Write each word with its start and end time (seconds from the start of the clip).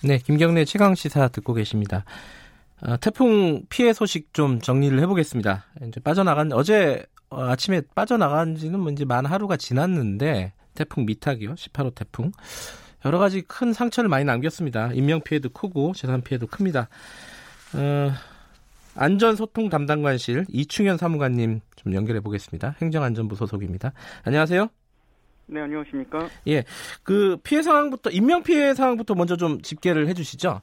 네, 0.00 0.18
김경래 0.18 0.64
최강 0.64 0.94
시사 0.94 1.26
듣고 1.26 1.54
계십니다. 1.54 2.04
어, 2.82 2.96
태풍 2.98 3.62
피해 3.68 3.92
소식 3.92 4.32
좀 4.32 4.60
정리를 4.60 5.00
해보겠습니다. 5.00 5.64
이제 5.88 5.98
빠져나간 6.00 6.52
어제 6.52 7.04
어, 7.30 7.42
아침에 7.42 7.82
빠져나간 7.96 8.54
지는 8.54 8.78
뭐 8.78 8.92
이제 8.92 9.04
만 9.04 9.26
하루가 9.26 9.56
지났는데 9.56 10.52
태풍 10.74 11.04
미탁이요, 11.04 11.54
18호 11.54 11.94
태풍. 11.96 12.30
여러 13.04 13.18
가지 13.18 13.42
큰 13.42 13.72
상처를 13.72 14.08
많이 14.08 14.24
남겼습니다. 14.24 14.92
인명 14.92 15.20
피해도 15.20 15.48
크고 15.48 15.94
재산 15.94 16.22
피해도 16.22 16.46
큽니다. 16.46 16.88
어, 17.74 18.12
안전소통 18.94 19.68
담당관실 19.68 20.46
이충현 20.48 20.96
사무관님 20.96 21.60
좀 21.74 21.94
연결해 21.94 22.20
보겠습니다. 22.20 22.76
행정안전부 22.80 23.34
소속입니다. 23.34 23.92
안녕하세요. 24.22 24.68
네, 25.48 25.60
안녕하십니까? 25.62 26.28
예. 26.48 26.64
그 27.02 27.36
피해 27.42 27.62
상황부터 27.62 28.10
인명 28.10 28.42
피해 28.42 28.74
상황부터 28.74 29.14
먼저 29.14 29.36
좀 29.36 29.60
집계를 29.62 30.06
해 30.08 30.14
주시죠. 30.14 30.60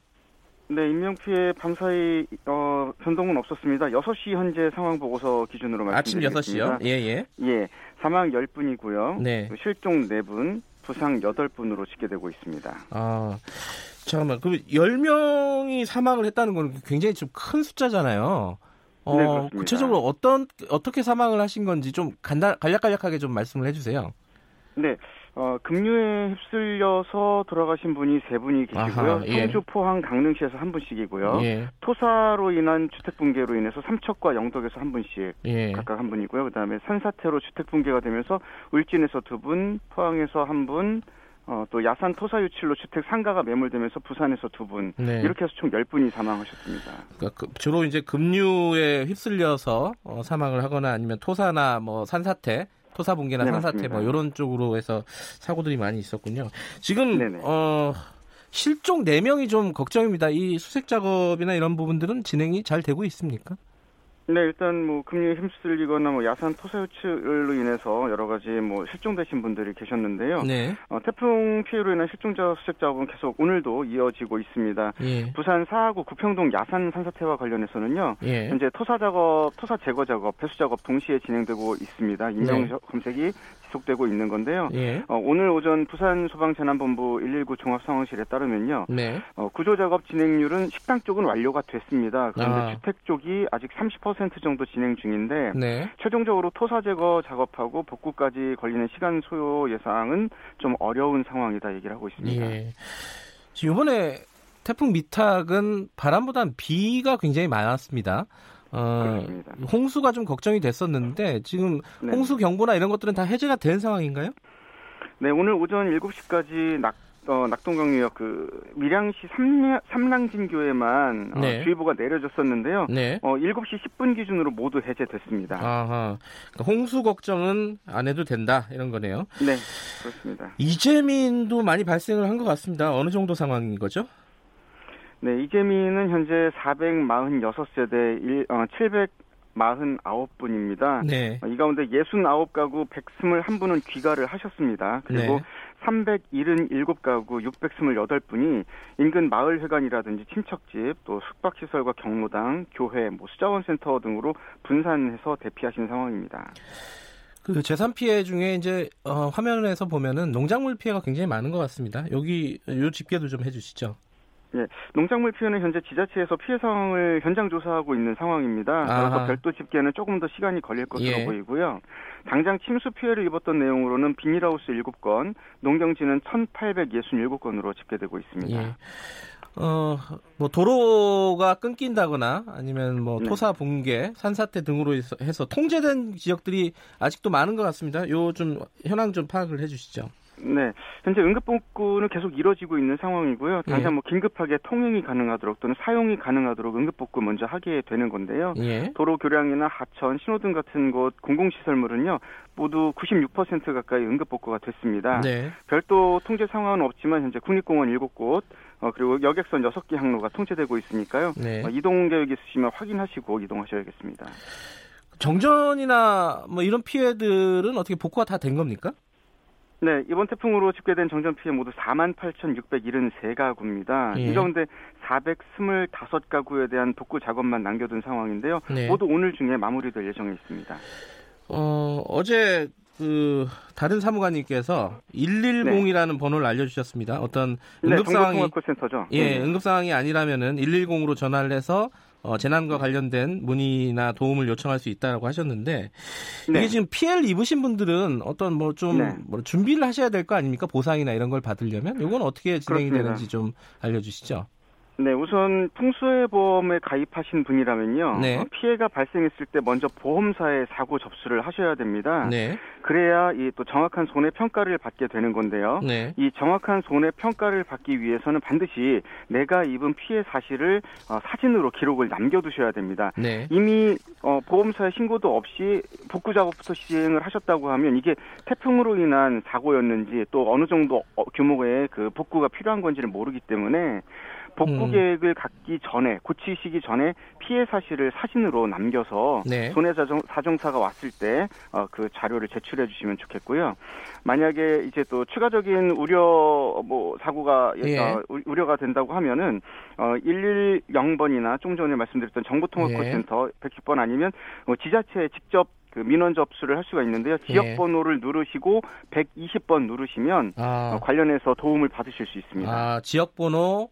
네, 0.68 0.82
인명피해 0.90 1.54
밤사이 1.60 2.26
어, 2.48 2.92
변동은 3.04 3.38
없었습니다. 3.38 3.86
6시 3.88 4.32
현재 4.34 4.70
상황 4.74 4.98
보고서 4.98 5.46
기준으로 5.52 5.86
말씀드리겠습니다. 5.86 6.40
아침 6.40 6.80
6시요? 6.82 6.86
예, 6.86 6.90
예. 6.90 7.26
예. 7.44 7.68
사망 8.02 8.32
10분이고요. 8.32 9.22
네. 9.22 9.48
실종 9.62 10.08
4분, 10.08 10.64
부상 10.82 11.20
8분으로 11.20 11.88
집계되고 11.90 12.30
있습니다. 12.32 12.76
아, 12.90 13.38
잠깐만. 14.06 14.40
그럼 14.40 14.58
10명이 14.68 15.86
사망을 15.86 16.26
했다는 16.26 16.54
건 16.56 16.74
굉장히 16.86 17.14
좀 17.14 17.30
큰 17.32 17.62
숫자잖아요. 17.62 18.58
어, 19.06 19.18
네, 19.18 19.24
그렇습니다. 19.24 19.58
구체적으로 19.58 20.00
어떤 20.00 20.48
어떻게 20.70 21.04
사망을 21.04 21.40
하신 21.42 21.66
건지 21.66 21.92
좀 21.92 22.12
간단 22.24 22.56
간략간략하게 22.60 23.20
좀 23.20 23.32
말씀을 23.34 23.68
해 23.68 23.72
주세요. 23.72 24.14
네. 24.76 24.98
어, 25.36 25.58
급류에 25.64 26.30
휩쓸려서 26.30 27.46
돌아가신 27.48 27.94
분이 27.94 28.22
세 28.30 28.38
분이 28.38 28.68
계시고요. 28.68 29.12
아하, 29.16 29.22
예. 29.26 29.42
성주, 29.42 29.62
포항, 29.68 30.02
강릉시에서 30.02 30.58
한 30.58 30.72
분씩이고요. 30.72 31.40
예. 31.44 31.68
토사로 31.82 32.52
인한 32.52 32.90
주택 32.96 33.18
붕괴로 33.18 33.56
인해서 33.56 33.82
삼척과 33.82 34.36
영덕에서 34.36 34.80
한 34.80 34.92
분씩 34.94 35.34
예. 35.46 35.72
각각 35.74 36.00
한 36.00 36.10
분이고요. 36.10 36.46
그다음에 36.46 36.80
산사태로 36.86 37.42
주택 37.42 37.66
붕괴가 37.68 38.00
되면서 38.00 38.40
울진에서 38.72 39.22
두 39.26 39.40
분, 39.40 39.80
포항에서 39.90 40.46
한 40.46 40.66
분, 40.66 41.02
어, 41.48 41.66
또 41.70 41.84
야산 41.84 42.16
토사 42.16 42.42
유출로 42.42 42.74
주택 42.76 43.04
상가가 43.06 43.44
매몰되면서 43.44 44.00
부산에서 44.00 44.48
두 44.54 44.66
분, 44.66 44.94
네. 44.98 45.22
이렇게 45.22 45.44
해서 45.44 45.54
총 45.58 45.70
10분이 45.70 46.12
사망하셨습니다. 46.12 46.92
그러니까 47.18 47.30
그- 47.38 47.54
주로 47.56 47.84
이제 47.84 48.00
급류에 48.02 49.04
휩쓸려서 49.06 49.92
어, 50.06 50.22
사망을 50.24 50.64
하거나 50.64 50.92
아니면 50.94 51.18
토사나 51.20 51.82
뭐 51.82 52.06
산사태, 52.06 52.68
토사 52.96 53.14
붕괴나 53.14 53.44
네, 53.44 53.52
산사태 53.52 53.78
맞습니다. 53.78 53.96
뭐 54.00 54.10
이런 54.10 54.34
쪽으로 54.34 54.78
해서 54.78 55.04
사고들이 55.40 55.78
많이 55.78 56.00
있었군요. 56.00 56.50
지금 56.80 57.18
네네. 57.20 57.40
어 57.44 57.94
실종 58.50 59.04
4명이 59.04 59.50
좀 59.50 59.74
걱정입니다. 59.74 60.30
이 60.30 60.58
수색 60.58 60.88
작업이나 60.88 61.54
이런 61.54 61.76
부분들은 61.76 62.24
진행이 62.24 62.64
잘 62.64 62.82
되고 62.82 63.04
있습니까? 63.04 63.58
네, 64.28 64.42
일단 64.42 64.84
뭐 64.86 65.04
금리에 65.04 65.36
힘쓸리거나 65.36 66.10
뭐 66.10 66.26
야산 66.26 66.56
토사 66.56 66.82
유출로 66.82 67.54
인해서 67.54 68.10
여러 68.10 68.26
가지 68.26 68.50
뭐 68.50 68.84
실종되신 68.88 69.42
분들이 69.42 69.74
계셨는데요. 69.74 70.42
네. 70.44 70.76
어, 70.90 71.00
태풍 71.06 71.64
피해로 71.64 71.94
인한 71.94 72.08
실종자 72.10 72.56
수색 72.60 72.80
작업은 72.80 73.06
계속 73.06 73.40
오늘도 73.40 73.86
이어지고 73.86 74.40
있습니다. 74.40 74.94
예. 75.02 75.32
부산 75.34 75.66
사하구 75.66 76.06
구평동 76.06 76.52
야산 76.54 76.90
산사태와 76.92 77.38
관련해서는요. 77.38 78.18
예. 78.24 78.50
현재 78.50 78.70
토사 78.74 78.98
작업, 78.98 79.52
토사 79.58 79.78
제거 79.78 80.06
작업, 80.06 80.38
배수 80.38 80.58
작업 80.58 80.82
동시에 80.84 81.20
진행되고 81.20 81.76
있습니다. 81.76 82.32
인명 82.32 82.62
네. 82.64 82.70
검색이 82.88 83.32
지속되고 83.76 84.08
있는 84.08 84.30
건데요. 84.30 84.70
예. 84.74 85.04
어, 85.08 85.16
오늘 85.16 85.50
오전 85.50 85.86
부산 85.86 86.28
소방재난본부 86.30 87.20
119 87.22 87.58
종합상황실에 87.58 88.24
따르면요. 88.26 88.86
네. 88.90 89.22
어, 89.36 89.50
구조 89.50 89.76
작업 89.76 90.08
진행률은 90.08 90.70
식당 90.70 91.02
쪽은 91.02 91.26
완료가 91.26 91.62
됐습니다. 91.68 92.32
그런데 92.32 92.60
아. 92.60 92.76
주택 92.76 93.06
쪽이 93.06 93.48
아직 93.52 93.70
30% 93.72 94.42
정도 94.42 94.66
진행 94.66 94.96
중인데 94.96 95.52
네. 95.56 95.90
최종적으로 96.02 96.52
토사 96.54 96.82
제거 96.82 97.22
작업하고 97.26 97.84
복구까지 97.84 98.56
걸리는 98.60 98.88
시간 98.94 99.22
소요 99.26 99.72
예상은 99.72 100.30
좀 100.60 100.76
어려운 100.80 101.24
상황이다 101.28 101.76
얘기를 101.76 101.96
하고 101.96 102.08
있습니다. 102.08 102.46
예. 102.46 102.74
이번에 103.64 104.16
태풍 104.64 104.92
미탁은 104.92 105.90
바람보다는 105.96 106.54
비가 106.58 107.18
굉장히 107.18 107.48
많았습니다. 107.48 108.26
어, 108.76 109.04
그렇습니다. 109.14 109.54
홍수가 109.72 110.12
좀 110.12 110.26
걱정이 110.26 110.60
됐었는데 110.60 111.42
지금 111.44 111.80
네. 112.02 112.12
홍수 112.12 112.38
경보나 112.38 112.76
이런 112.76 112.90
것들은 112.90 113.14
다 113.14 113.24
해제가 113.24 113.56
된 113.56 113.80
상황인가요? 113.80 114.32
네, 115.20 115.30
오늘 115.30 115.54
오전 115.54 115.90
7시까지 115.98 116.80
낙, 116.80 116.94
어, 117.28 117.48
낙동강유역 117.50 118.14
그 118.14 118.50
밀양시 118.76 119.18
삼량, 119.36 119.80
삼랑진교에만 119.90 121.32
어, 121.36 121.40
네. 121.40 121.64
주의보가 121.64 121.94
내려졌었는데요. 121.98 122.88
네. 122.90 123.20
어, 123.22 123.36
7시 123.36 123.80
10분 123.98 124.16
기준으로 124.16 124.52
모두 124.52 124.80
해제됐습니다. 124.86 125.56
아하. 125.58 126.18
그러니까 126.54 126.64
홍수 126.72 127.02
걱정은 127.02 127.80
안 127.86 128.08
해도 128.08 128.24
된다 128.26 128.68
이런 128.72 128.92
거네요. 128.92 129.26
네, 129.40 129.56
그렇습니다. 130.04 130.52
이재민도 130.58 131.64
많이 131.64 131.84
발생을 131.84 132.28
한 132.30 132.38
것 132.38 132.44
같습니다. 132.44 132.94
어느 132.94 133.10
정도 133.10 133.34
상황인 133.34 133.80
거죠? 133.80 134.06
네, 135.26 135.42
이재민은 135.42 136.12
현재 136.12 136.52
446세대 136.62 138.22
1, 138.24 138.46
어, 138.48 138.66
749분입니다. 139.56 141.04
네. 141.04 141.40
이 141.48 141.58
가운데 141.58 141.88
69가구 141.88 142.88
121분은 142.88 143.84
귀가를 143.88 144.28
하셨습니다. 144.28 145.02
그리고 145.04 145.40
네. 145.40 145.44
377가구 145.84 147.44
628분이 147.44 148.66
인근 149.00 149.30
마을회관이라든지 149.30 150.26
친척집, 150.32 150.94
또 151.06 151.20
숙박시설과 151.28 151.94
경로당, 151.94 152.68
교회, 152.76 153.10
뭐 153.10 153.28
수자원센터 153.32 154.02
등으로 154.02 154.36
분산해서 154.62 155.38
대피하신 155.40 155.88
상황입니다. 155.88 156.54
그 157.42 157.64
재산 157.64 157.94
피해 157.94 158.22
중에 158.22 158.54
이제 158.54 158.92
어, 159.04 159.30
화면에서 159.30 159.88
보면은 159.88 160.32
농작물 160.32 160.76
피해가 160.76 161.02
굉장히 161.02 161.26
많은 161.26 161.50
것 161.50 161.58
같습니다. 161.58 162.06
여기 162.12 162.60
요 162.68 162.92
집계도 162.92 163.28
좀 163.28 163.44
해주시죠. 163.44 163.96
예, 164.56 164.68
농작물 164.94 165.32
피해는 165.34 165.62
현재 165.62 165.82
지자체에서 165.82 166.38
피해 166.38 166.58
상황을 166.58 167.20
현장 167.24 167.50
조사하고 167.50 167.94
있는 167.94 168.16
상황입니다. 168.18 168.72
아하. 168.72 169.10
그래서 169.10 169.26
별도 169.28 169.52
집계는 169.52 169.92
조금 169.96 170.20
더 170.20 170.28
시간이 170.36 170.62
걸릴 170.62 170.86
것으로 170.86 171.10
예. 171.20 171.26
보이고요. 171.26 171.82
당장 172.28 172.58
침수 172.66 172.92
피해를 172.92 173.26
입었던 173.26 173.60
내용으로는 173.60 174.16
비닐하우스 174.16 174.66
7건, 174.68 175.36
농경지는 175.60 176.22
1,867건으로 176.22 177.76
집계되고 177.76 178.18
있습니다. 178.20 178.64
예. 178.64 178.76
어, 179.58 179.98
뭐 180.38 180.50
도로가 180.50 181.56
끊긴다거나 181.56 182.44
아니면 182.48 183.02
뭐 183.02 183.20
네. 183.22 183.30
토사 183.30 183.54
붕괴, 183.54 184.12
산사태 184.16 184.64
등으로 184.64 184.94
해서, 184.96 185.16
해서 185.22 185.46
통제된 185.46 186.16
지역들이 186.16 186.74
아직도 187.00 187.30
많은 187.30 187.56
것 187.56 187.64
같습니다. 187.64 188.08
요 188.10 188.34
좀 188.34 188.60
현황 188.86 189.14
좀 189.14 189.28
파악을 189.28 189.60
해 189.62 189.68
주시죠. 189.68 190.10
네, 190.42 190.72
현재 191.04 191.22
응급복구는 191.22 192.10
계속 192.10 192.38
이뤄지고 192.38 192.78
있는 192.78 192.98
상황이고요. 193.00 193.64
당장 193.64 193.92
예. 193.92 193.94
뭐 193.94 194.04
긴급하게 194.08 194.58
통행이 194.64 195.02
가능하도록 195.04 195.60
또는 195.60 195.76
사용이 195.80 196.18
가능하도록 196.18 196.76
응급복구 196.76 197.22
먼저 197.22 197.46
하게 197.46 197.82
되는 197.86 198.10
건데요. 198.10 198.54
예. 198.58 198.92
도로 198.96 199.18
교량이나 199.18 199.68
하천, 199.68 200.18
신호등 200.24 200.54
같은 200.54 200.92
곳 200.92 201.16
공공시설물은요 201.22 202.20
모두 202.56 202.94
96% 202.96 203.74
가까이 203.74 204.02
응급복구가 204.02 204.60
됐습니다. 204.60 205.22
네. 205.22 205.52
별도 205.68 206.20
통제 206.26 206.48
상황은 206.48 206.82
없지만 206.86 207.24
현재 207.24 207.40
국립공원 207.40 207.90
7곳 207.90 208.44
어, 208.82 208.92
그리고 208.94 209.22
여객선 209.22 209.62
6개 209.62 209.96
항로가 209.96 210.30
통제되고 210.30 210.78
있으니까요. 210.78 211.34
네. 211.38 211.64
어, 211.66 211.70
이동 211.70 212.10
계획 212.10 212.30
있으시면 212.32 212.72
확인하시고 212.74 213.40
이동하셔야겠습니다. 213.42 214.26
정전이나 215.20 216.46
뭐 216.50 216.62
이런 216.64 216.82
피해들은 216.84 217.78
어떻게 217.78 217.96
복구가 217.96 218.26
다 218.26 218.38
된 218.38 218.56
겁니까? 218.56 218.92
네, 219.82 220.04
이번 220.10 220.28
태풍으로 220.28 220.72
집계된 220.72 221.10
정전 221.10 221.36
피해 221.36 221.54
모두 221.54 221.72
48,673가구입니다. 221.72 224.18
예. 224.18 224.22
이 224.24 224.34
가운데 224.34 224.66
425가구에 225.06 226.72
대한 226.72 226.94
복구 226.94 227.20
작업만 227.20 227.62
남겨둔 227.64 228.00
상황인데요. 228.02 228.62
네. 228.70 228.88
모두 228.88 229.06
오늘 229.06 229.34
중에 229.34 229.58
마무리될 229.58 230.08
예정에 230.08 230.32
있습니다. 230.34 230.76
어, 231.50 232.04
어제 232.08 232.70
그 232.98 233.46
다른 233.76 234.00
사무관님께서 234.00 235.02
110이라는 235.14 236.14
네. 236.14 236.18
번호를 236.18 236.46
알려주셨습니다. 236.46 237.20
어떤 237.20 237.58
응급 237.84 238.08
상황이. 238.08 238.40
예, 239.12 239.38
네. 239.38 239.42
응급 239.42 239.62
상황이 239.62 239.92
아니라면은 239.92 240.56
110으로 240.56 241.14
전화를 241.16 241.52
해서 241.52 241.90
어, 242.26 242.38
재난과 242.38 242.78
관련된 242.80 243.42
문의나 243.46 244.14
도움을 244.14 244.48
요청할 244.48 244.80
수 244.80 244.90
있다고 244.90 245.28
하셨는데 245.28 245.92
네. 246.50 246.60
이게 246.60 246.68
지금 246.68 246.88
피해를 246.90 247.26
입으신 247.30 247.62
분들은 247.62 248.22
어떤 248.24 248.54
뭐좀 248.54 248.98
네. 248.98 249.16
뭐 249.28 249.42
준비를 249.44 249.84
하셔야 249.84 250.10
될 250.10 250.26
거 250.26 250.34
아닙니까 250.36 250.66
보상이나 250.66 251.14
이런 251.14 251.30
걸 251.30 251.40
받으려면 251.40 252.02
이건 252.02 252.24
어떻게 252.24 252.58
진행이 252.60 252.90
그렇습니다. 252.90 253.04
되는지 253.04 253.28
좀 253.28 253.54
알려주시죠. 253.80 254.48
네, 254.98 255.12
우선 255.12 255.70
풍수해보험에 255.74 256.80
가입하신 256.82 257.44
분이라면요. 257.44 258.20
네. 258.22 258.38
어, 258.38 258.46
피해가 258.52 258.88
발생했을 258.88 259.46
때 259.48 259.60
먼저 259.64 259.88
보험사에 260.00 260.66
사고 260.70 261.00
접수를 261.00 261.42
하셔야 261.42 261.76
됩니다. 261.76 262.28
네. 262.30 262.58
그래야 262.82 263.32
이 263.32 263.52
또 263.56 263.64
정확한 263.64 264.06
손해 264.08 264.30
평가를 264.32 264.78
받게 264.78 265.08
되는 265.08 265.32
건데요. 265.34 265.80
네. 265.84 266.14
이 266.18 266.30
정확한 266.38 266.82
손해 266.82 267.10
평가를 267.16 267.64
받기 267.64 268.02
위해서는 268.02 268.42
반드시 268.42 269.02
내가 269.28 269.64
입은 269.64 269.94
피해 269.96 270.24
사실을 270.24 270.82
어, 271.10 271.20
사진으로 271.24 271.72
기록을 271.72 272.10
남겨두셔야 272.10 272.72
됩니다. 272.72 273.12
네. 273.18 273.48
이미 273.50 273.98
어, 274.22 274.40
보험사에 274.48 274.92
신고도 274.92 275.36
없이 275.36 275.82
복구 276.10 276.34
작업부터 276.34 276.74
시행을 276.74 277.26
하셨다고 277.26 277.72
하면 277.72 277.98
이게 277.98 278.16
태풍으로 278.46 278.98
인한 278.98 279.42
사고였는지 279.48 280.26
또 280.32 280.52
어느 280.54 280.66
정도 280.68 281.04
어, 281.16 281.24
규모의 281.34 281.88
그 281.92 282.10
복구가 282.10 282.50
필요한 282.50 282.82
건지를 282.82 283.10
모르기 283.10 283.40
때문에 283.48 284.02
복구 284.58 284.85
음. 284.86 284.92
계획을 284.92 285.34
갖기 285.34 285.80
전에 285.84 286.20
고치시기 286.24 286.82
전에 286.82 287.14
피해 287.40 287.66
사실을 287.66 288.12
사진으로 288.16 288.68
남겨서 288.68 289.44
네. 289.46 289.70
손해사정 289.72 290.22
사정사가 290.28 290.80
왔을 290.80 291.12
때그 291.12 291.48
어, 291.72 291.88
그 291.92 292.10
자료를 292.14 292.48
제출해 292.48 292.88
주시면 292.88 293.18
좋겠고요. 293.18 293.76
만약에 294.24 294.86
이제 294.88 295.04
또 295.10 295.26
추가적인 295.26 295.92
우려 295.92 296.82
뭐 296.86 297.18
사고가 297.22 297.74
예. 297.84 298.00
어, 298.00 298.22
우려가 298.46 298.76
된다고 298.76 299.14
하면은 299.14 299.62
어 299.98 300.16
110번이나 300.26 301.60
좀 301.62 301.78
전에 301.78 301.96
말씀드렸던 301.96 302.44
정보통합콜센터 302.48 303.50
예. 303.50 303.68
110번 303.68 304.00
아니면 304.00 304.32
뭐 304.66 304.76
지자체에 304.76 305.30
직접 305.30 305.68
그 305.96 306.00
민원 306.00 306.36
접수를 306.36 306.76
할 306.76 306.84
수가 306.84 307.04
있는데요. 307.04 307.38
지역 307.48 307.66
예. 307.66 307.76
번호를 307.78 308.20
누르시고 308.20 308.82
120번 309.12 309.88
누르시면 309.88 310.54
아. 310.58 310.96
어, 310.96 311.00
관련해서 311.00 311.56
도움을 311.58 311.88
받으실 311.88 312.26
수 312.26 312.38
있습니다. 312.38 312.70
아, 312.70 313.00
지역 313.02 313.36
번호 313.36 313.90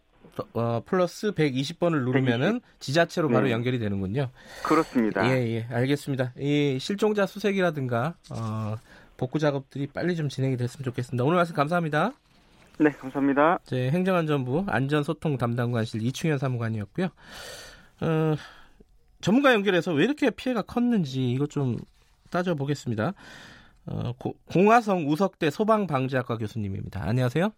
어, 0.54 0.82
플러스 0.84 1.32
120번을 1.32 2.04
누르면은 2.04 2.60
120. 2.60 2.80
지자체로 2.80 3.28
바로 3.28 3.46
네. 3.46 3.52
연결이 3.52 3.78
되는군요. 3.78 4.30
그렇습니다. 4.64 5.28
예, 5.28 5.46
예, 5.48 5.66
알겠습니다. 5.70 6.32
이 6.38 6.78
실종자 6.80 7.26
수색이라든가 7.26 8.14
어, 8.30 8.76
복구 9.16 9.38
작업들이 9.38 9.86
빨리 9.86 10.16
좀 10.16 10.28
진행이 10.28 10.56
됐으면 10.56 10.84
좋겠습니다. 10.84 11.24
오늘 11.24 11.36
말씀 11.36 11.54
감사합니다. 11.54 12.12
네, 12.78 12.90
감사합니다. 12.90 13.58
제 13.64 13.90
행정안전부 13.90 14.64
안전소통 14.66 15.38
담당관실 15.38 16.02
이충현 16.02 16.38
사무관이었고요. 16.38 17.06
어, 18.00 18.34
전문가 19.20 19.54
연결해서 19.54 19.92
왜 19.92 20.04
이렇게 20.04 20.30
피해가 20.30 20.62
컸는지 20.62 21.30
이것 21.30 21.50
좀 21.50 21.76
따져보겠습니다. 22.30 23.12
어, 23.86 24.12
고, 24.18 24.34
공화성 24.46 25.08
우석대 25.08 25.50
소방방재학과 25.50 26.36
교수님입니다. 26.36 27.02
안녕하세요. 27.06 27.52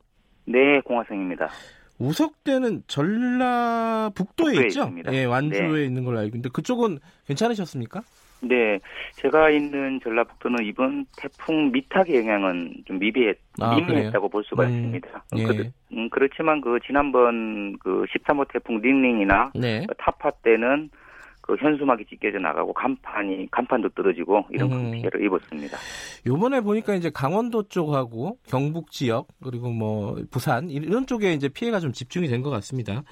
네, 0.47 0.81
공화성입니다. 0.85 1.49
우석대는 1.99 2.83
전라북도에 2.87 4.55
있죠? 4.67 4.81
있습니다. 4.81 5.13
예, 5.15 5.25
완주에 5.25 5.69
네. 5.69 5.85
있는 5.85 6.05
걸로 6.05 6.19
알고 6.19 6.29
있는데 6.29 6.49
그쪽은 6.53 6.99
괜찮으셨습니까? 7.27 8.03
네, 8.43 8.79
제가 9.15 9.51
있는 9.51 9.99
전라북도는 10.03 10.65
이번 10.67 11.07
태풍 11.17 11.73
미탁의 11.73 12.17
영향은 12.17 12.85
좀 12.87 12.99
미비했, 12.99 13.39
아, 13.61 13.77
미미했다고 13.77 14.29
볼 14.29 14.45
수가 14.45 14.65
음, 14.65 14.69
있습니다. 14.69 15.25
예. 15.37 15.45
그, 15.45 15.71
음, 15.93 16.11
그렇지만 16.11 16.61
그 16.61 16.79
지난번 16.87 17.79
그 17.79 18.05
13호 18.11 18.47
태풍 18.53 18.81
닝닝이나 18.83 19.53
네. 19.55 19.87
그 19.89 19.95
타파 19.97 20.31
때는 20.43 20.91
그 21.47 21.55
현수막이 21.57 22.05
찢겨져 22.07 22.39
나가고 22.39 22.73
간판이 22.73 23.49
간판도 23.53 23.91
떨어지고 23.91 24.45
이런 24.51 24.73
음. 24.73 24.91
피해를 24.91 25.25
입었습니다. 25.25 25.79
요번에 26.27 26.61
보니까 26.61 26.95
이제 26.95 27.09
강원도 27.11 27.63
쪽하고 27.69 28.39
경북 28.49 28.91
지역 28.91 29.29
그리고 29.43 29.71
뭐 29.71 30.17
부산 30.31 30.69
이런 30.71 31.07
쪽에 31.07 31.33
이제 31.33 31.49
피해가 31.49 31.79
좀 31.81 31.93
집중이 31.93 32.27
된 32.29 32.43
것 32.43 32.51
같습니다. 32.51 33.03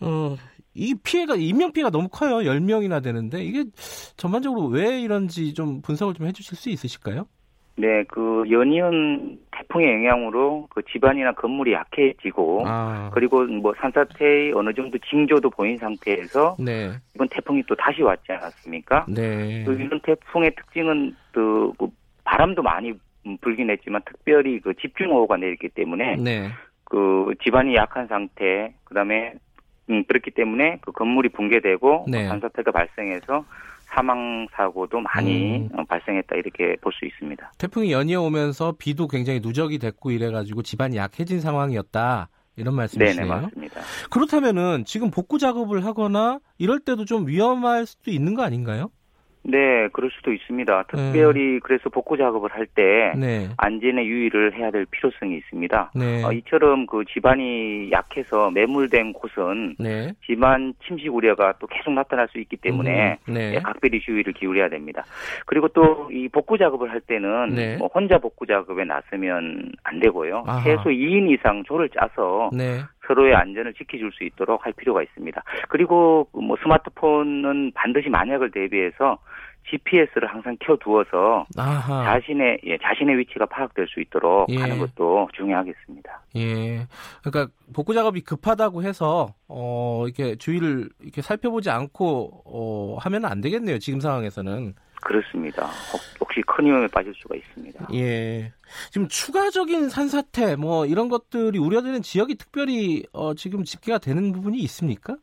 어, 0.00 0.36
이 0.74 0.94
피해가 0.94 1.36
인명 1.36 1.72
피해가 1.72 1.90
너무 1.90 2.08
커요. 2.08 2.38
10명이나 2.38 3.02
되는데 3.02 3.42
이게 3.42 3.64
전반적으로 4.16 4.66
왜 4.66 5.00
이런지 5.00 5.54
좀 5.54 5.80
분석을 5.82 6.14
좀 6.14 6.26
해 6.26 6.32
주실 6.32 6.56
수 6.56 6.70
있으실까요? 6.70 7.26
네, 7.80 8.04
그 8.04 8.44
연이은 8.50 9.38
태풍의 9.52 9.94
영향으로 9.94 10.68
그 10.70 10.82
집안이나 10.92 11.32
건물이 11.32 11.72
약해지고 11.72 12.64
아. 12.66 13.10
그리고 13.14 13.44
뭐 13.44 13.72
산사태의 13.78 14.52
어느 14.52 14.74
정도 14.74 14.98
징조도 14.98 15.50
보인 15.50 15.78
상태에서 15.78 16.56
네. 16.58 16.92
이번 17.14 17.28
태풍이 17.30 17.62
또 17.66 17.74
다시 17.74 18.02
왔지 18.02 18.32
않았습니까? 18.32 19.06
네. 19.08 19.64
그 19.64 19.74
이런 19.74 19.98
태풍의 20.00 20.54
특징은 20.56 21.16
그 21.32 21.72
바람도 22.24 22.62
많이 22.62 22.92
불긴 23.40 23.70
했지만 23.70 24.02
특별히 24.04 24.60
그 24.60 24.74
집중호우가 24.74 25.38
내렸기 25.38 25.70
때문에 25.70 26.16
네. 26.16 26.48
그 26.84 27.34
집안이 27.42 27.74
약한 27.74 28.06
상태 28.08 28.74
그다음에 28.84 29.34
음, 29.88 30.04
그렇기 30.04 30.32
때문에 30.32 30.78
그 30.82 30.92
건물이 30.92 31.30
붕괴되고 31.30 32.06
네. 32.08 32.28
산사태가 32.28 32.72
발생해서 32.72 33.44
사망 33.94 34.46
사고도 34.54 35.00
많이 35.00 35.56
음. 35.58 35.68
어, 35.78 35.84
발생했다 35.84 36.36
이렇게 36.36 36.76
볼 36.80 36.92
수 36.92 37.04
있습니다. 37.06 37.52
태풍이 37.58 37.92
연이어 37.92 38.22
오면서 38.22 38.74
비도 38.78 39.08
굉장히 39.08 39.40
누적이 39.40 39.78
됐고 39.78 40.10
이래가지고 40.10 40.62
집안이 40.62 40.96
약해진 40.96 41.40
상황이었다. 41.40 42.28
이런 42.56 42.74
말씀이시네요. 42.74 43.26
네네 43.26 43.40
맞습니다. 43.42 43.80
그렇다면은 44.10 44.84
지금 44.84 45.10
복구 45.10 45.38
작업을 45.38 45.84
하거나 45.84 46.40
이럴 46.58 46.80
때도 46.80 47.04
좀 47.04 47.26
위험할 47.26 47.86
수도 47.86 48.10
있는 48.10 48.34
거 48.34 48.42
아닌가요? 48.42 48.90
네, 49.42 49.88
그럴 49.92 50.10
수도 50.10 50.32
있습니다. 50.32 50.84
특별히 50.84 51.54
네. 51.54 51.58
그래서 51.62 51.88
복구 51.88 52.16
작업을 52.16 52.50
할때 52.52 53.12
네. 53.16 53.48
안전에 53.56 54.04
유의를 54.04 54.54
해야 54.56 54.70
될 54.70 54.84
필요성이 54.90 55.36
있습니다. 55.38 55.92
네. 55.94 56.24
어, 56.24 56.32
이처럼 56.32 56.86
그 56.86 57.04
집안이 57.06 57.90
약해서 57.90 58.50
매물된 58.50 59.14
곳은 59.14 59.76
네. 59.78 60.12
집안 60.26 60.74
침식 60.86 61.14
우려가 61.14 61.54
또 61.58 61.66
계속 61.66 61.92
나타날 61.92 62.28
수 62.28 62.38
있기 62.38 62.56
때문에 62.58 63.18
음, 63.28 63.34
네. 63.34 63.54
예, 63.54 63.58
각별히 63.60 64.00
주의를 64.00 64.32
기울여야 64.34 64.68
됩니다. 64.68 65.04
그리고 65.46 65.68
또 65.68 66.10
이 66.10 66.28
복구 66.28 66.58
작업을 66.58 66.90
할 66.90 67.00
때는 67.00 67.50
네. 67.54 67.76
뭐 67.76 67.88
혼자 67.88 68.18
복구 68.18 68.46
작업에 68.46 68.84
나서면 68.84 69.72
안 69.82 70.00
되고요. 70.00 70.44
아하. 70.46 70.62
최소 70.62 70.90
2인 70.90 71.30
이상 71.30 71.62
조를 71.64 71.88
짜서 71.90 72.50
서로의 73.06 73.34
안전을 73.34 73.74
지켜줄 73.74 74.12
수 74.12 74.24
있도록 74.24 74.64
할 74.64 74.72
필요가 74.72 75.02
있습니다. 75.02 75.42
그리고 75.68 76.28
뭐 76.32 76.56
스마트폰은 76.62 77.72
반드시 77.74 78.08
만약을 78.08 78.50
대비해서 78.50 79.18
GPS를 79.70 80.28
항상 80.28 80.56
켜두어서 80.60 81.46
아하. 81.56 82.04
자신의 82.04 82.60
예, 82.64 82.78
자신의 82.78 83.18
위치가 83.18 83.46
파악될 83.46 83.86
수 83.88 84.00
있도록 84.00 84.48
예. 84.50 84.58
하는 84.58 84.78
것도 84.78 85.28
중요하겠습니다. 85.34 86.22
예, 86.36 86.86
그러니까 87.22 87.52
복구 87.74 87.94
작업이 87.94 88.20
급하다고 88.22 88.82
해서 88.82 89.34
어 89.48 90.04
이렇게 90.06 90.36
주의를 90.36 90.88
이렇게 91.00 91.22
살펴보지 91.22 91.70
않고 91.70 92.42
어 92.44 92.96
하면 93.00 93.24
안 93.24 93.40
되겠네요. 93.40 93.78
지금 93.78 94.00
상황에서는. 94.00 94.74
그렇습니다. 95.02 95.66
혹시 96.20 96.42
큰 96.42 96.66
위험에 96.66 96.86
빠질 96.88 97.14
수가 97.14 97.34
있습니다. 97.34 97.88
예. 97.94 98.52
지금 98.90 99.08
추가적인 99.08 99.88
산사태 99.88 100.56
뭐 100.56 100.84
이런 100.84 101.08
것들이 101.08 101.58
우려되는 101.58 102.02
지역이 102.02 102.34
특별히 102.34 103.04
어, 103.12 103.34
지금 103.34 103.64
집계가 103.64 103.98
되는 103.98 104.30
부분이 104.32 104.58
있습니까? 104.58 105.16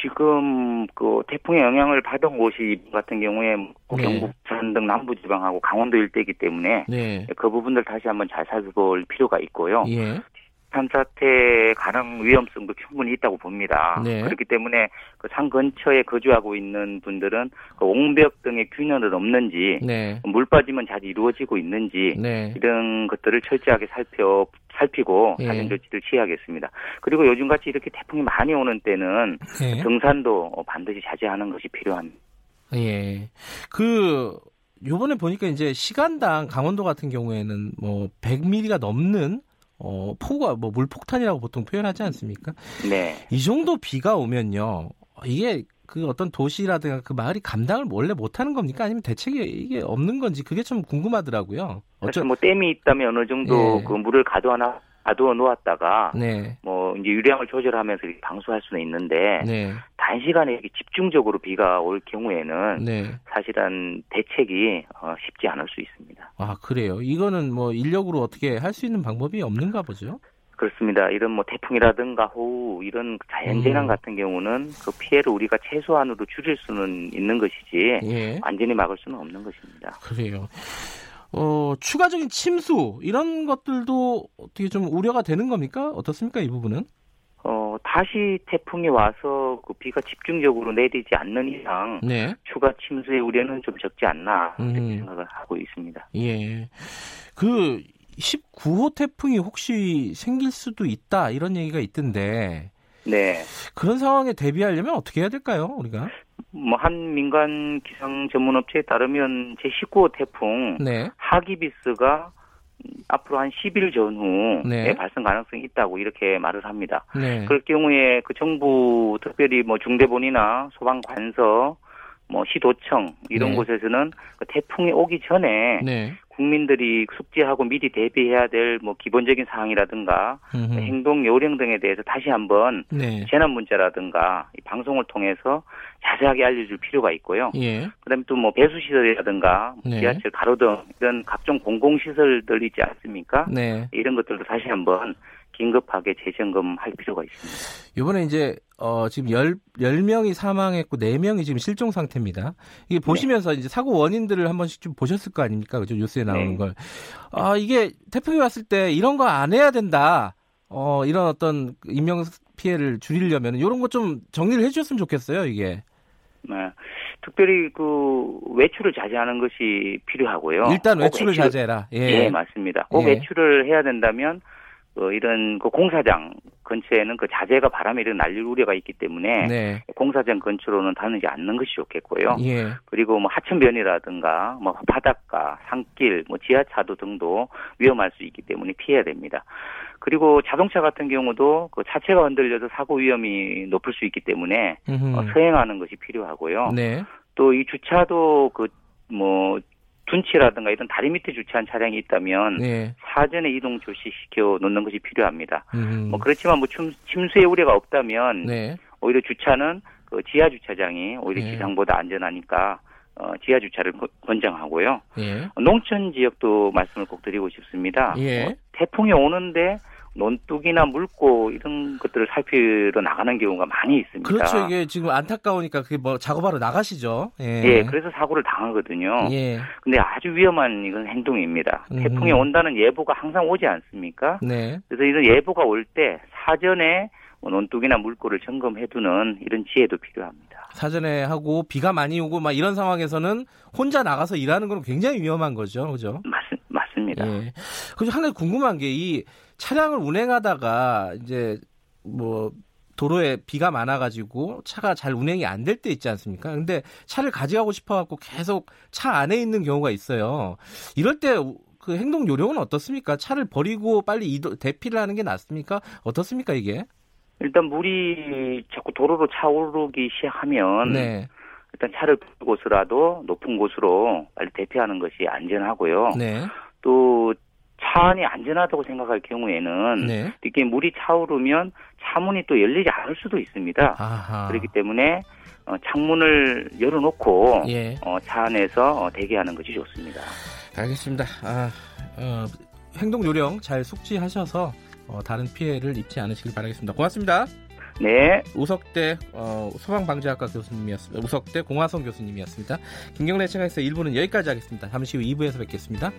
지금 0.00 0.86
그 0.94 1.22
태풍의 1.28 1.62
영향을 1.62 2.02
받은 2.02 2.36
곳이 2.36 2.80
같은 2.92 3.20
경우에 3.20 3.56
뭐 3.56 3.74
네. 3.96 4.02
경북 4.02 4.32
산등 4.48 4.86
남부 4.86 5.14
지방하고 5.14 5.60
강원도 5.60 5.96
일대이기 5.96 6.34
때문에 6.34 6.86
네. 6.88 7.26
그 7.36 7.50
부분들 7.50 7.84
다시 7.84 8.08
한번 8.08 8.28
잘 8.30 8.44
살펴볼 8.46 9.04
필요가 9.08 9.38
있고요. 9.38 9.84
예. 9.88 10.20
산사태 10.74 11.74
가능 11.76 12.24
위험성도 12.24 12.74
충분히 12.74 13.12
있다고 13.12 13.38
봅니다. 13.38 14.02
네. 14.04 14.22
그렇기 14.22 14.44
때문에 14.44 14.88
그 15.18 15.28
산 15.34 15.50
근처에 15.50 16.02
거주하고 16.02 16.54
있는 16.54 17.00
분들은 17.00 17.50
그 17.76 17.84
옹벽 17.84 18.42
등의 18.42 18.68
균열은 18.70 19.12
없는지 19.12 19.80
네. 19.82 20.20
물 20.24 20.44
빠짐은 20.46 20.86
잘 20.86 21.02
이루어지고 21.04 21.56
있는지 21.58 22.14
네. 22.18 22.52
이런 22.56 23.06
것들을 23.08 23.40
철저하게 23.42 23.86
살펴 23.86 24.46
살피고 24.74 25.36
예. 25.40 25.46
사전 25.46 25.68
조치를 25.68 26.00
취해야겠습니다. 26.02 26.70
그리고 27.00 27.26
요즘같이 27.26 27.70
이렇게 27.70 27.90
태풍이 27.90 28.22
많이 28.22 28.52
오는 28.54 28.80
때는 28.80 29.38
예. 29.62 29.82
등산도 29.82 30.64
반드시 30.66 31.00
자제하는 31.04 31.50
것이 31.50 31.68
필요합니다. 31.68 32.16
예. 32.74 33.28
그 33.70 34.36
요번에 34.84 35.14
보니까 35.14 35.46
이제 35.46 35.72
시간당 35.72 36.48
강원도 36.48 36.82
같은 36.82 37.08
경우에는 37.08 37.72
뭐 37.80 38.08
100mm가 38.20 38.78
넘는 38.78 39.40
어, 39.84 40.14
폭우가 40.18 40.56
뭐 40.56 40.70
물폭탄이라고 40.70 41.40
보통 41.40 41.64
표현하지 41.64 42.02
않습니까? 42.04 42.52
네. 42.88 43.14
이 43.30 43.42
정도 43.42 43.76
비가 43.76 44.16
오면요. 44.16 44.88
이게 45.26 45.64
그 45.86 46.06
어떤 46.06 46.30
도시라든가 46.30 47.02
그 47.02 47.12
마을이 47.12 47.40
감당을 47.40 47.86
원래 47.90 48.14
못하는 48.14 48.54
겁니까? 48.54 48.84
아니면 48.84 49.02
대책이 49.02 49.42
이게 49.42 49.82
없는 49.82 50.18
건지 50.18 50.42
그게 50.42 50.62
좀 50.62 50.82
궁금하더라고요. 50.82 51.82
어쩌... 52.00 52.24
뭐 52.24 52.34
댐이 52.40 52.70
있다면 52.70 53.16
어느 53.16 53.26
정도 53.26 53.80
예. 53.80 53.84
그 53.84 53.92
물을 53.92 54.24
가둬나 54.24 54.80
가두어 55.04 55.34
놓았다가 55.34 56.12
네. 56.14 56.56
뭐 56.62 56.96
이제 56.96 57.08
유량을 57.08 57.46
조절하면서 57.46 58.06
이렇게 58.06 58.20
방수할 58.20 58.60
수는 58.62 58.82
있는데 58.82 59.42
네. 59.46 59.72
단시간에 59.96 60.52
이렇게 60.52 60.68
집중적으로 60.76 61.38
비가 61.38 61.80
올 61.80 62.00
경우에는 62.04 62.84
네. 62.84 63.04
사실은 63.30 64.02
대책이 64.10 64.86
어, 65.00 65.14
쉽지 65.24 65.48
않을 65.48 65.66
수 65.68 65.80
있습니다. 65.80 66.32
아 66.38 66.56
그래요? 66.62 67.00
이거는 67.00 67.52
뭐 67.52 67.72
인력으로 67.72 68.18
어떻게 68.20 68.56
할 68.58 68.74
수 68.74 68.86
있는 68.86 69.02
방법이 69.02 69.40
없는가 69.40 69.82
보죠? 69.82 70.18
그렇습니다. 70.56 71.08
이런 71.10 71.30
뭐 71.30 71.44
태풍이라든가 71.46 72.26
호우 72.26 72.82
이런 72.82 73.18
자연재난 73.30 73.84
음. 73.84 73.86
같은 73.88 74.16
경우는 74.16 74.68
그 74.84 74.90
피해를 74.98 75.30
우리가 75.32 75.56
최소한으로 75.70 76.24
줄일 76.26 76.56
수는 76.66 77.10
있는 77.12 77.38
것이지 77.38 78.00
예. 78.04 78.40
완전히 78.42 78.74
막을 78.74 78.96
수는 78.98 79.18
없는 79.18 79.44
것입니다. 79.44 79.92
그래요. 80.02 80.48
어, 81.36 81.74
추가적인 81.80 82.28
침수 82.28 82.98
이런 83.02 83.46
것들도 83.46 84.28
어떻게 84.36 84.68
좀 84.68 84.86
우려가 84.90 85.22
되는 85.22 85.48
겁니까? 85.48 85.90
어떻습니까 85.90 86.40
이 86.40 86.48
부분은? 86.48 86.84
어, 87.42 87.76
다시 87.82 88.38
태풍이 88.46 88.88
와서 88.88 89.60
그 89.66 89.74
비가 89.74 90.00
집중적으로 90.00 90.72
내리지 90.72 91.08
않는 91.12 91.48
이상 91.48 92.00
네. 92.02 92.34
추가 92.44 92.72
침수의 92.86 93.20
우려는 93.20 93.60
좀 93.62 93.76
적지 93.78 94.06
않나 94.06 94.54
음. 94.60 94.70
이렇게 94.70 94.96
생각을 94.98 95.26
하고 95.28 95.56
있습니다. 95.56 96.08
예. 96.16 96.68
그 97.34 97.82
19호 98.18 98.94
태풍이 98.94 99.38
혹시 99.38 100.14
생길 100.14 100.52
수도 100.52 100.86
있다 100.86 101.30
이런 101.30 101.56
얘기가 101.56 101.80
있던데. 101.80 102.70
네. 103.06 103.42
그런 103.74 103.98
상황에 103.98 104.32
대비하려면 104.32 104.94
어떻게 104.94 105.20
해야 105.20 105.28
될까요, 105.28 105.74
우리가? 105.76 106.08
뭐 106.54 106.78
한 106.78 107.14
민간 107.14 107.80
기상 107.80 108.28
전문 108.30 108.56
업체에 108.56 108.82
따르면 108.82 109.56
제 109.60 109.68
19호 109.68 110.12
태풍 110.12 110.78
네. 110.78 111.10
하기비스가 111.16 112.30
앞으로 113.08 113.38
한 113.38 113.50
10일 113.50 113.92
전후에 113.92 114.62
네. 114.64 114.94
발생 114.94 115.24
가능성이 115.24 115.62
있다고 115.64 115.98
이렇게 115.98 116.38
말을 116.38 116.64
합니다. 116.64 117.04
네. 117.16 117.44
그럴 117.46 117.62
경우에 117.62 118.20
그 118.24 118.34
정부 118.34 119.18
특별히 119.22 119.62
뭐 119.62 119.78
중대본이나 119.78 120.70
소방관서 120.74 121.76
뭐 122.28 122.44
시도청 122.46 123.14
이런 123.30 123.50
네. 123.50 123.56
곳에서는 123.56 124.10
그 124.36 124.44
태풍이 124.48 124.92
오기 124.92 125.20
전에 125.26 125.80
네. 125.82 126.14
국민들이 126.36 127.06
숙지하고 127.16 127.64
미리 127.64 127.90
대비해야 127.90 128.46
될 128.48 128.78
뭐 128.82 128.94
기본적인 128.98 129.46
사항이라든가 129.48 130.38
음흠. 130.54 130.78
행동 130.80 131.24
요령 131.24 131.56
등에 131.56 131.78
대해서 131.78 132.02
다시 132.02 132.28
한번 132.28 132.84
네. 132.90 133.24
재난 133.30 133.50
문자라든가 133.50 134.48
방송을 134.64 135.04
통해서 135.08 135.62
자세하게 136.02 136.44
알려줄 136.44 136.76
필요가 136.78 137.10
있고요. 137.12 137.50
예. 137.56 137.88
그다음에 138.00 138.22
또 138.26 138.34
뭐 138.36 138.50
배수 138.52 138.78
시설이라든가 138.80 139.74
네. 139.84 140.00
지하철 140.00 140.30
가로등 140.32 140.76
이런 141.00 141.24
각종 141.24 141.58
공공 141.58 141.98
시설들 141.98 142.62
있지 142.64 142.82
않습니까? 142.82 143.46
네. 143.50 143.88
이런 143.92 144.14
것들도 144.16 144.44
다시 144.44 144.68
한번 144.68 145.14
긴급하게 145.52 146.14
재점검할 146.24 146.92
필요가 146.98 147.22
있습니다. 147.22 148.00
이번에 148.00 148.22
이제 148.24 148.56
어 148.76 149.08
지금 149.08 149.30
열 149.30 149.56
10명이 149.78 150.34
사망했고 150.34 150.96
4명이 150.96 151.44
지금 151.44 151.58
실종 151.58 151.90
상태입니다. 151.92 152.54
이게 152.88 152.98
네. 152.98 153.06
보시면서 153.06 153.52
네. 153.52 153.58
이제 153.58 153.68
사고 153.68 153.92
원인들을 153.96 154.48
한 154.48 154.56
번씩 154.58 154.80
좀 154.80 154.94
보셨을 154.94 155.32
거 155.32 155.42
아닙니까? 155.42 155.78
그죠? 155.78 155.94
뉴스에 155.94 156.24
나오는 156.24 156.52
네. 156.52 156.56
걸. 156.56 156.74
아, 157.30 157.56
이게 157.56 157.90
태풍이 158.10 158.38
왔을 158.38 158.64
때 158.64 158.92
이런 158.92 159.16
거 159.16 159.24
안 159.26 159.52
해야 159.52 159.70
된다. 159.70 160.34
어, 160.68 161.04
이런 161.06 161.26
어떤 161.26 161.74
인명 161.86 162.24
피해를 162.56 162.98
줄이려면 163.00 163.54
이런 163.56 163.80
거 163.80 163.86
좀 163.88 164.20
정리를 164.32 164.62
해 164.64 164.68
주셨으면 164.70 164.98
좋겠어요, 164.98 165.46
이게. 165.46 165.82
네. 166.48 166.54
특별히 167.24 167.70
그 167.72 168.38
외출을 168.56 168.92
자제하는 168.92 169.38
것이 169.40 169.98
필요하고요. 170.06 170.64
일단 170.72 170.98
외출을 170.98 171.28
외출, 171.28 171.44
자제해라. 171.44 171.88
예. 171.94 172.24
예, 172.24 172.30
맞습니다. 172.30 172.86
꼭 172.90 173.02
예. 173.04 173.12
외출을 173.12 173.66
해야 173.66 173.82
된다면 173.82 174.40
어, 174.96 175.10
이런 175.10 175.58
그 175.58 175.70
공사장 175.70 176.32
근처에는 176.62 177.16
그 177.16 177.26
자재가 177.30 177.68
바람에 177.68 178.00
이런 178.02 178.16
날릴 178.16 178.42
우려가 178.42 178.74
있기 178.74 178.92
때문에 178.94 179.46
네. 179.46 179.82
공사장 179.96 180.38
근처로는 180.38 180.94
다니지 180.94 181.26
않는 181.26 181.56
것이 181.56 181.74
좋겠고요. 181.74 182.36
예. 182.40 182.68
그리고 182.86 183.18
뭐 183.18 183.30
하천변이라든가 183.32 184.58
뭐 184.60 184.72
바닷가, 184.86 185.58
산길, 185.68 186.24
뭐 186.28 186.38
지하차도 186.38 186.94
등도 186.96 187.48
위험할 187.78 188.12
수 188.16 188.22
있기 188.24 188.42
때문에 188.42 188.72
피해야 188.78 189.02
됩니다. 189.02 189.44
그리고 189.98 190.42
자동차 190.42 190.80
같은 190.80 191.08
경우도 191.08 191.70
그 191.72 191.82
차체가 191.86 192.24
흔들려서 192.24 192.68
사고 192.72 192.96
위험이 192.96 193.66
높을 193.66 193.92
수 193.94 194.04
있기 194.04 194.20
때문에 194.20 194.76
어, 194.88 195.24
서행하는 195.32 195.78
것이 195.78 195.96
필요하고요. 195.96 196.72
네. 196.74 197.02
또이 197.34 197.66
주차도 197.66 198.52
그뭐 198.54 199.60
둔치라든가 200.06 200.70
이런 200.70 200.86
다리 200.88 201.10
밑에 201.10 201.32
주차한 201.32 201.66
차량이 201.68 201.98
있다면 201.98 202.58
네. 202.58 202.94
사전에 203.14 203.50
이동 203.50 203.80
조치시켜 203.80 204.58
놓는 204.60 204.84
것이 204.84 204.98
필요합니다. 204.98 205.64
음. 205.74 206.08
뭐 206.10 206.18
그렇지만 206.18 206.58
뭐 206.58 206.68
침, 206.68 206.92
침수의 207.10 207.44
우려가 207.46 207.74
없다면 207.74 208.46
네. 208.46 208.76
오히려 209.00 209.20
주차는 209.20 209.80
그 210.04 210.22
지하 210.30 210.48
주차장이 210.48 211.16
오히려 211.16 211.42
네. 211.42 211.52
지상보다 211.52 211.98
안전하니까 211.98 212.80
어, 213.16 213.32
지하 213.44 213.60
주차를 213.60 213.92
권장하고요. 214.22 215.00
예. 215.18 215.48
농촌 215.60 216.12
지역도 216.12 216.72
말씀을 216.72 217.06
꼭 217.06 217.22
드리고 217.22 217.48
싶습니다. 217.48 218.14
예. 218.18 218.46
어, 218.46 218.54
태풍이 218.72 219.12
오는데 219.12 219.78
논둑이나 220.14 220.86
물고 220.86 221.50
이런 221.50 221.98
것들을 221.98 222.28
살피러 222.30 223.00
나가는 223.00 223.36
경우가 223.38 223.66
많이 223.66 223.98
있습니다. 223.98 224.28
그렇죠. 224.28 224.66
이게 224.66 224.86
지금 224.86 225.10
안타까우니까 225.10 225.82
그게 225.82 225.96
뭐 225.96 226.18
작업하러 226.18 226.58
나가시죠. 226.58 227.32
예. 227.40 227.62
예 227.64 227.84
그래서 227.84 228.10
사고를 228.12 228.42
당하거든요. 228.44 229.28
예. 229.32 229.58
근데 229.82 229.98
아주 229.98 230.28
위험한 230.28 230.84
이건 230.84 231.06
행동입니다. 231.08 231.86
음. 231.92 232.02
태풍이 232.02 232.32
온다는 232.32 232.76
예보가 232.76 233.12
항상 233.16 233.48
오지 233.48 233.66
않습니까? 233.66 234.38
네. 234.42 234.78
그래서 234.88 235.04
이런 235.04 235.24
예보가 235.24 235.62
올 235.64 235.84
때 235.94 236.18
사전에 236.46 237.10
뭐 237.40 237.50
논둑이나 237.50 237.98
물고를 237.98 238.40
점검해두는 238.40 239.38
이런 239.42 239.64
지혜도 239.72 239.98
필요합니다. 239.98 240.68
사전에 240.72 241.22
하고 241.24 241.62
비가 241.62 241.92
많이 241.92 242.18
오고 242.18 242.40
막 242.40 242.52
이런 242.52 242.74
상황에서는 242.74 243.44
혼자 243.76 244.02
나가서 244.02 244.36
일하는 244.36 244.68
건 244.68 244.80
굉장히 244.82 245.20
위험한 245.20 245.54
거죠, 245.54 245.86
그죠? 245.92 246.22
맞, 246.24 246.42
맞습니다. 246.68 247.26
예. 247.28 247.52
그래서 247.96 248.12
한 248.16 248.22
가지 248.22 248.32
궁금한 248.34 248.78
게 248.78 248.86
이 248.86 249.24
차량을 249.56 249.98
운행하다가 249.98 251.14
이제 251.22 251.58
뭐 252.02 252.52
도로에 252.96 253.38
비가 253.46 253.70
많아가지고 253.70 254.62
차가 254.64 254.94
잘 254.94 255.14
운행이 255.14 255.44
안 255.46 255.64
될 255.64 255.76
때 255.82 255.90
있지 255.90 256.08
않습니까? 256.08 256.52
근데 256.52 256.82
차를 257.06 257.30
가져가고 257.30 257.72
싶어갖고 257.72 258.16
계속 258.16 258.66
차 258.90 259.12
안에 259.16 259.36
있는 259.36 259.62
경우가 259.64 259.90
있어요. 259.90 260.56
이럴 260.96 261.18
때 261.20 261.36
그 261.84 261.98
행동 261.98 262.26
요령은 262.26 262.56
어떻습니까? 262.56 263.16
차를 263.18 263.44
버리고 263.44 264.00
빨리 264.00 264.24
이도, 264.32 264.56
대피를 264.56 264.98
하는 264.98 265.14
게 265.16 265.22
낫습니까? 265.22 265.82
어떻습니까 266.02 266.54
이게? 266.54 266.84
일단 267.40 267.66
물이 267.66 268.64
자꾸 268.74 268.90
도로로 268.94 269.26
차오르기 269.26 270.08
시작하면 270.16 270.92
네. 270.92 271.28
일단 271.74 271.92
차를 271.94 272.16
곳으라도 272.38 273.24
높은 273.26 273.58
곳으로 273.58 274.26
빨리 274.34 274.48
대피하는 274.54 274.98
것이 274.98 275.26
안전하고요. 275.28 276.12
네. 276.16 276.46
또 276.80 277.34
차안이 277.84 278.24
안전하다고 278.24 278.82
생각할 278.84 279.20
경우에는 279.20 280.06
네. 280.06 280.32
이렇게 280.42 280.64
물이 280.64 280.92
차오르면 280.98 281.72
차문이 282.02 282.44
또 282.46 282.60
열리지 282.60 282.88
않을 282.90 283.16
수도 283.16 283.38
있습니다. 283.38 283.96
아하. 283.98 284.48
그렇기 284.48 284.68
때문에 284.72 285.20
어, 285.66 285.76
창문을 285.86 286.70
열어놓고 286.80 287.62
예. 287.68 287.96
어, 288.02 288.18
차 288.20 288.44
안에서 288.44 289.04
어, 289.04 289.10
대기하는 289.10 289.54
것이 289.54 289.72
좋습니다. 289.72 290.20
알겠습니다. 290.76 291.24
아, 291.42 291.70
어, 292.18 292.44
행동 292.98 293.24
요령 293.24 293.60
잘 293.60 293.82
숙지하셔서 293.84 294.72
어, 295.08 295.20
다른 295.24 295.46
피해를 295.52 295.96
입지 295.96 296.20
않으시길 296.20 296.54
바라겠습니다. 296.54 296.92
고맙습니다. 296.92 297.46
네. 298.00 298.42
우석대 298.56 299.16
어, 299.32 299.70
소방방재학과 299.78 300.46
교수님이었습니다. 300.46 301.24
우석대 301.24 301.62
공화성 301.62 302.02
교수님이었습니다. 302.02 302.78
김경래 303.14 303.46
채널에서 303.46 303.80
1부는 303.80 304.16
여기까지 304.16 304.48
하겠습니다. 304.48 304.90
잠시 304.90 305.16
후 305.16 305.22
2부에서 305.22 305.58
뵙겠습니다. 305.60 306.10